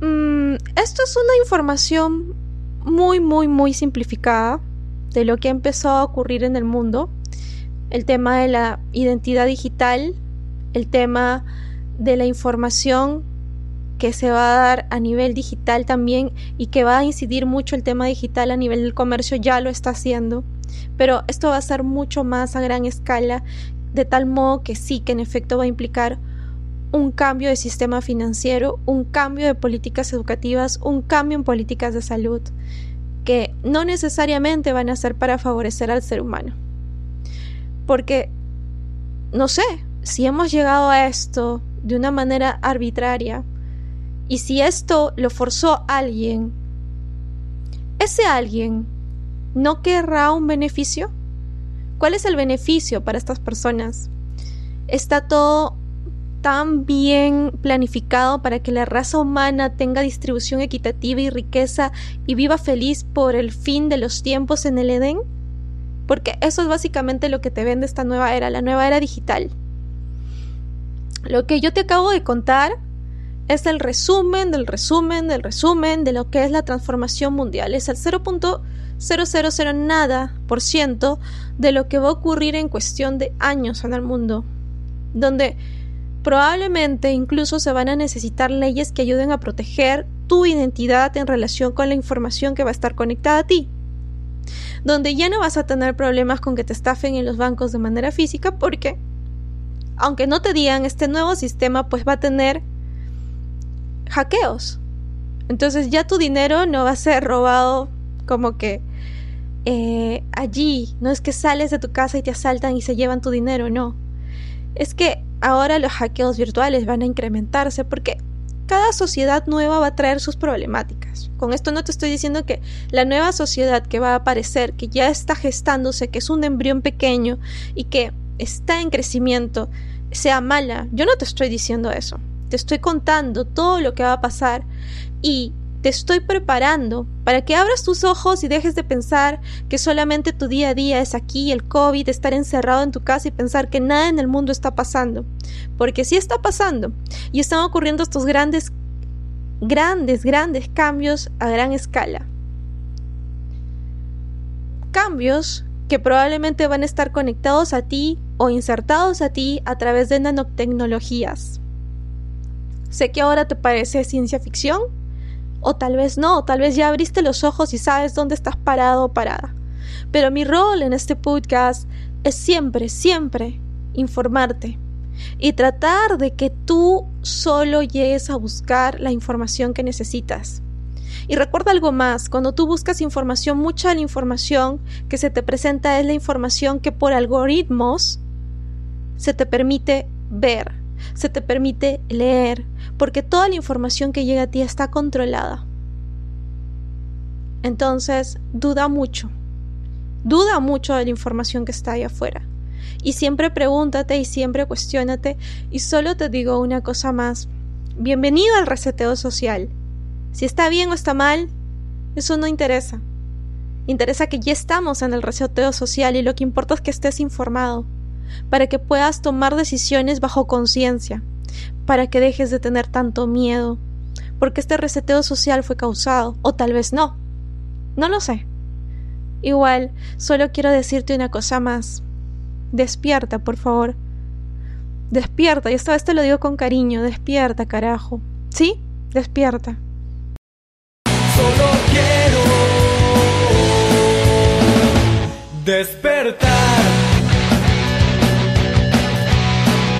Mm, 0.00 0.54
esto 0.76 1.02
es 1.04 1.16
una 1.16 1.36
información 1.42 2.34
muy, 2.84 3.20
muy, 3.20 3.48
muy 3.48 3.74
simplificada 3.74 4.60
de 5.12 5.24
lo 5.24 5.36
que 5.36 5.48
ha 5.48 5.50
empezado 5.50 5.96
a 5.98 6.04
ocurrir 6.04 6.44
en 6.44 6.56
el 6.56 6.64
mundo. 6.64 7.10
El 7.90 8.04
tema 8.04 8.38
de 8.38 8.48
la 8.48 8.80
identidad 8.92 9.46
digital, 9.46 10.14
el 10.74 10.88
tema 10.88 11.44
de 11.98 12.16
la 12.16 12.26
información 12.26 13.22
que 13.98 14.12
se 14.12 14.30
va 14.30 14.52
a 14.52 14.58
dar 14.58 14.86
a 14.90 15.00
nivel 15.00 15.34
digital 15.34 15.84
también 15.84 16.32
y 16.56 16.66
que 16.66 16.84
va 16.84 16.98
a 16.98 17.04
incidir 17.04 17.46
mucho 17.46 17.74
el 17.74 17.82
tema 17.82 18.06
digital 18.06 18.50
a 18.50 18.56
nivel 18.56 18.82
del 18.82 18.94
comercio, 18.94 19.36
ya 19.36 19.60
lo 19.60 19.70
está 19.70 19.90
haciendo. 19.90 20.44
Pero 20.96 21.24
esto 21.26 21.48
va 21.48 21.56
a 21.56 21.62
ser 21.62 21.82
mucho 21.82 22.24
más 22.24 22.54
a 22.54 22.60
gran 22.60 22.84
escala, 22.84 23.42
de 23.92 24.04
tal 24.04 24.26
modo 24.26 24.62
que 24.62 24.76
sí, 24.76 25.00
que 25.00 25.12
en 25.12 25.20
efecto 25.20 25.58
va 25.58 25.64
a 25.64 25.68
implicar 25.68 26.18
un 26.92 27.10
cambio 27.10 27.48
de 27.48 27.56
sistema 27.56 28.00
financiero, 28.00 28.78
un 28.86 29.04
cambio 29.04 29.46
de 29.46 29.54
políticas 29.54 30.12
educativas, 30.12 30.78
un 30.82 31.02
cambio 31.02 31.36
en 31.36 31.44
políticas 31.44 31.92
de 31.92 32.02
salud, 32.02 32.40
que 33.28 33.54
no 33.62 33.84
necesariamente 33.84 34.72
van 34.72 34.88
a 34.88 34.96
ser 34.96 35.14
para 35.14 35.36
favorecer 35.36 35.90
al 35.90 36.02
ser 36.02 36.22
humano. 36.22 36.54
Porque, 37.86 38.30
no 39.34 39.48
sé, 39.48 39.60
si 40.02 40.24
hemos 40.24 40.50
llegado 40.50 40.88
a 40.88 41.06
esto 41.08 41.60
de 41.82 41.96
una 41.96 42.10
manera 42.10 42.58
arbitraria, 42.62 43.44
y 44.28 44.38
si 44.38 44.62
esto 44.62 45.12
lo 45.16 45.28
forzó 45.28 45.84
alguien, 45.88 46.52
¿ese 47.98 48.24
alguien 48.24 48.86
no 49.54 49.82
querrá 49.82 50.32
un 50.32 50.46
beneficio? 50.46 51.10
¿Cuál 51.98 52.14
es 52.14 52.24
el 52.24 52.34
beneficio 52.34 53.04
para 53.04 53.18
estas 53.18 53.40
personas? 53.40 54.08
Está 54.86 55.28
todo 55.28 55.76
tan 56.40 56.86
bien 56.86 57.52
planificado 57.62 58.42
para 58.42 58.60
que 58.60 58.72
la 58.72 58.84
raza 58.84 59.18
humana 59.18 59.76
tenga 59.76 60.02
distribución 60.02 60.60
equitativa 60.60 61.20
y 61.20 61.30
riqueza 61.30 61.92
y 62.26 62.34
viva 62.34 62.58
feliz 62.58 63.04
por 63.04 63.34
el 63.34 63.52
fin 63.52 63.88
de 63.88 63.96
los 63.96 64.22
tiempos 64.22 64.64
en 64.66 64.78
el 64.78 64.90
Edén? 64.90 65.18
Porque 66.06 66.38
eso 66.40 66.62
es 66.62 66.68
básicamente 66.68 67.28
lo 67.28 67.40
que 67.40 67.50
te 67.50 67.64
vende 67.64 67.86
esta 67.86 68.04
nueva 68.04 68.34
era, 68.34 68.50
la 68.50 68.62
nueva 68.62 68.86
era 68.86 69.00
digital. 69.00 69.50
Lo 71.24 71.46
que 71.46 71.60
yo 71.60 71.72
te 71.72 71.80
acabo 71.80 72.10
de 72.10 72.22
contar 72.22 72.72
es 73.48 73.66
el 73.66 73.80
resumen 73.80 74.50
del 74.50 74.66
resumen 74.66 75.28
del 75.28 75.42
resumen 75.42 76.04
de 76.04 76.12
lo 76.12 76.30
que 76.30 76.44
es 76.44 76.50
la 76.50 76.62
transformación 76.62 77.34
mundial. 77.34 77.74
Es 77.74 77.88
el 77.88 77.96
0.000 77.96 79.74
nada 79.74 80.34
por 80.46 80.60
ciento 80.60 81.18
de 81.56 81.72
lo 81.72 81.88
que 81.88 81.98
va 81.98 82.08
a 82.08 82.12
ocurrir 82.12 82.54
en 82.54 82.68
cuestión 82.68 83.18
de 83.18 83.32
años 83.38 83.84
en 83.84 83.94
el 83.94 84.02
mundo, 84.02 84.44
donde 85.14 85.56
probablemente 86.28 87.10
incluso 87.12 87.58
se 87.58 87.72
van 87.72 87.88
a 87.88 87.96
necesitar 87.96 88.50
leyes 88.50 88.92
que 88.92 89.00
ayuden 89.00 89.32
a 89.32 89.40
proteger 89.40 90.06
tu 90.26 90.44
identidad 90.44 91.16
en 91.16 91.26
relación 91.26 91.72
con 91.72 91.88
la 91.88 91.94
información 91.94 92.54
que 92.54 92.64
va 92.64 92.68
a 92.68 92.72
estar 92.72 92.94
conectada 92.94 93.38
a 93.38 93.46
ti, 93.46 93.66
donde 94.84 95.14
ya 95.14 95.30
no 95.30 95.40
vas 95.40 95.56
a 95.56 95.64
tener 95.64 95.96
problemas 95.96 96.42
con 96.42 96.54
que 96.54 96.64
te 96.64 96.74
estafen 96.74 97.14
en 97.14 97.24
los 97.24 97.38
bancos 97.38 97.72
de 97.72 97.78
manera 97.78 98.12
física 98.12 98.58
porque, 98.58 98.98
aunque 99.96 100.26
no 100.26 100.42
te 100.42 100.52
digan, 100.52 100.84
este 100.84 101.08
nuevo 101.08 101.34
sistema 101.34 101.88
pues 101.88 102.06
va 102.06 102.12
a 102.12 102.20
tener 102.20 102.60
hackeos. 104.10 104.80
Entonces 105.48 105.88
ya 105.88 106.06
tu 106.06 106.18
dinero 106.18 106.66
no 106.66 106.84
va 106.84 106.90
a 106.90 106.96
ser 106.96 107.24
robado 107.24 107.88
como 108.26 108.58
que 108.58 108.82
eh, 109.64 110.22
allí. 110.32 110.94
No 111.00 111.10
es 111.10 111.22
que 111.22 111.32
sales 111.32 111.70
de 111.70 111.78
tu 111.78 111.90
casa 111.90 112.18
y 112.18 112.22
te 112.22 112.32
asaltan 112.32 112.76
y 112.76 112.82
se 112.82 112.96
llevan 112.96 113.22
tu 113.22 113.30
dinero, 113.30 113.70
no. 113.70 113.96
Es 114.74 114.92
que 114.92 115.24
ahora 115.40 115.78
los 115.78 115.92
hackeos 115.92 116.36
virtuales 116.36 116.86
van 116.86 117.02
a 117.02 117.06
incrementarse 117.06 117.84
porque 117.84 118.18
cada 118.66 118.92
sociedad 118.92 119.46
nueva 119.46 119.78
va 119.78 119.88
a 119.88 119.94
traer 119.94 120.20
sus 120.20 120.36
problemáticas. 120.36 121.30
Con 121.38 121.52
esto 121.52 121.72
no 121.72 121.84
te 121.84 121.90
estoy 121.90 122.10
diciendo 122.10 122.44
que 122.44 122.60
la 122.90 123.04
nueva 123.04 123.32
sociedad 123.32 123.86
que 123.86 123.98
va 123.98 124.12
a 124.12 124.16
aparecer, 124.16 124.74
que 124.74 124.88
ya 124.88 125.08
está 125.08 125.34
gestándose, 125.34 126.08
que 126.08 126.18
es 126.18 126.28
un 126.28 126.44
embrión 126.44 126.82
pequeño 126.82 127.38
y 127.74 127.84
que 127.84 128.12
está 128.38 128.80
en 128.82 128.90
crecimiento, 128.90 129.70
sea 130.10 130.40
mala. 130.40 130.86
Yo 130.92 131.06
no 131.06 131.16
te 131.16 131.24
estoy 131.24 131.48
diciendo 131.48 131.90
eso 131.90 132.18
te 132.48 132.56
estoy 132.56 132.78
contando 132.78 133.44
todo 133.44 133.80
lo 133.80 133.94
que 133.94 134.02
va 134.02 134.14
a 134.14 134.20
pasar 134.20 134.64
y 135.22 135.52
te 135.82 135.88
estoy 135.88 136.20
preparando 136.20 137.06
para 137.24 137.44
que 137.44 137.54
abras 137.54 137.84
tus 137.84 138.02
ojos 138.02 138.42
y 138.42 138.48
dejes 138.48 138.74
de 138.74 138.82
pensar 138.82 139.40
que 139.68 139.78
solamente 139.78 140.32
tu 140.32 140.48
día 140.48 140.70
a 140.70 140.74
día 140.74 141.00
es 141.00 141.14
aquí, 141.14 141.52
el 141.52 141.62
COVID, 141.62 142.08
estar 142.08 142.34
encerrado 142.34 142.82
en 142.82 142.90
tu 142.90 143.00
casa 143.00 143.28
y 143.28 143.32
pensar 143.32 143.70
que 143.70 143.80
nada 143.80 144.08
en 144.08 144.18
el 144.18 144.26
mundo 144.26 144.50
está 144.50 144.74
pasando. 144.74 145.24
Porque 145.76 146.04
sí 146.04 146.16
está 146.16 146.42
pasando 146.42 146.92
y 147.30 147.40
están 147.40 147.60
ocurriendo 147.60 148.02
estos 148.02 148.26
grandes, 148.26 148.72
grandes, 149.60 150.24
grandes 150.24 150.68
cambios 150.68 151.30
a 151.38 151.48
gran 151.48 151.72
escala. 151.72 152.26
Cambios 154.90 155.64
que 155.88 155.98
probablemente 155.98 156.66
van 156.66 156.82
a 156.82 156.86
estar 156.86 157.12
conectados 157.12 157.72
a 157.72 157.82
ti 157.82 158.18
o 158.36 158.50
insertados 158.50 159.22
a 159.22 159.30
ti 159.30 159.60
a 159.64 159.78
través 159.78 160.08
de 160.08 160.18
nanotecnologías. 160.18 161.60
Sé 162.90 163.12
que 163.12 163.20
ahora 163.20 163.46
te 163.46 163.54
parece 163.54 164.02
ciencia 164.04 164.40
ficción, 164.40 164.80
o 165.60 165.76
tal 165.76 165.96
vez 165.96 166.18
no, 166.18 166.44
tal 166.44 166.60
vez 166.60 166.76
ya 166.76 166.88
abriste 166.88 167.22
los 167.22 167.44
ojos 167.44 167.74
y 167.74 167.78
sabes 167.78 168.14
dónde 168.14 168.34
estás 168.34 168.56
parado 168.56 169.04
o 169.04 169.12
parada. 169.12 169.54
Pero 170.10 170.30
mi 170.30 170.44
rol 170.44 170.82
en 170.82 170.92
este 170.92 171.16
podcast 171.16 171.88
es 172.24 172.34
siempre, 172.34 172.88
siempre 172.88 173.60
informarte 173.94 174.78
y 175.38 175.52
tratar 175.54 176.18
de 176.18 176.34
que 176.34 176.50
tú 176.50 177.06
solo 177.22 177.82
llegues 177.82 178.30
a 178.30 178.36
buscar 178.36 179.00
la 179.00 179.10
información 179.10 179.74
que 179.74 179.82
necesitas. 179.82 180.62
Y 181.26 181.36
recuerda 181.36 181.72
algo 181.72 181.92
más, 181.92 182.28
cuando 182.28 182.52
tú 182.52 182.66
buscas 182.66 183.00
información, 183.00 183.58
mucha 183.58 183.90
de 183.90 183.96
la 183.96 184.00
información 184.00 184.80
que 185.08 185.18
se 185.18 185.30
te 185.30 185.42
presenta 185.42 185.98
es 185.98 186.06
la 186.06 186.12
información 186.12 186.80
que 186.80 186.92
por 186.92 187.12
algoritmos 187.12 188.20
se 189.16 189.34
te 189.34 189.44
permite 189.44 190.06
ver 190.30 190.78
se 191.14 191.28
te 191.28 191.42
permite 191.42 192.00
leer, 192.08 192.64
porque 192.98 193.22
toda 193.22 193.48
la 193.48 193.54
información 193.54 194.12
que 194.12 194.24
llega 194.24 194.42
a 194.42 194.46
ti 194.48 194.60
está 194.60 194.90
controlada. 194.90 195.64
Entonces, 197.62 198.38
duda 198.52 198.88
mucho, 198.88 199.30
duda 200.24 200.60
mucho 200.60 200.94
de 200.94 201.04
la 201.04 201.10
información 201.10 201.64
que 201.64 201.72
está 201.72 201.92
ahí 201.92 202.02
afuera. 202.02 202.42
Y 203.02 203.12
siempre 203.12 203.50
pregúntate 203.50 204.18
y 204.18 204.24
siempre 204.24 204.66
cuestionate. 204.66 205.36
Y 205.70 205.80
solo 205.80 206.16
te 206.16 206.28
digo 206.28 206.58
una 206.58 206.82
cosa 206.82 207.12
más. 207.12 207.48
Bienvenido 207.96 208.54
al 208.56 208.66
reseteo 208.66 209.16
social. 209.16 209.68
Si 210.32 210.44
está 210.44 210.68
bien 210.68 210.90
o 210.90 210.94
está 210.94 211.14
mal, 211.14 211.48
eso 212.16 212.36
no 212.36 212.46
interesa. 212.46 213.00
Interesa 213.86 214.26
que 214.26 214.40
ya 214.40 214.52
estamos 214.52 215.02
en 215.02 215.14
el 215.14 215.22
reseteo 215.22 215.72
social 215.72 216.16
y 216.16 216.22
lo 216.22 216.34
que 216.34 216.44
importa 216.44 216.74
es 216.74 216.80
que 216.80 216.90
estés 216.90 217.20
informado 217.20 217.86
para 218.50 218.66
que 218.66 218.78
puedas 218.78 219.22
tomar 219.22 219.56
decisiones 219.56 220.20
bajo 220.20 220.46
conciencia, 220.46 221.22
para 221.88 222.06
que 222.06 222.20
dejes 222.20 222.50
de 222.50 222.60
tener 222.60 222.86
tanto 222.86 223.26
miedo, 223.26 223.78
porque 224.38 224.60
este 224.60 224.76
reseteo 224.76 225.22
social 225.22 225.64
fue 225.64 225.74
causado, 225.74 226.36
o 226.42 226.54
tal 226.54 226.74
vez 226.74 226.92
no. 226.92 227.16
No 227.96 228.10
lo 228.10 228.20
sé. 228.20 228.46
Igual, 229.40 229.92
solo 230.18 230.52
quiero 230.52 230.70
decirte 230.70 231.14
una 231.14 231.30
cosa 231.30 231.60
más. 231.60 232.02
Despierta, 232.72 233.38
por 233.38 233.56
favor. 233.56 233.94
Despierta, 235.10 235.70
y 235.70 235.74
esta 235.74 235.92
vez 235.92 236.04
te 236.04 236.12
lo 236.12 236.20
digo 236.20 236.38
con 236.38 236.58
cariño, 236.58 237.02
despierta, 237.02 237.64
carajo. 237.64 238.20
¿Sí? 238.50 238.82
Despierta. 239.14 239.78
Solo 241.06 241.70
quiero 241.90 242.40
despertar. 245.64 246.97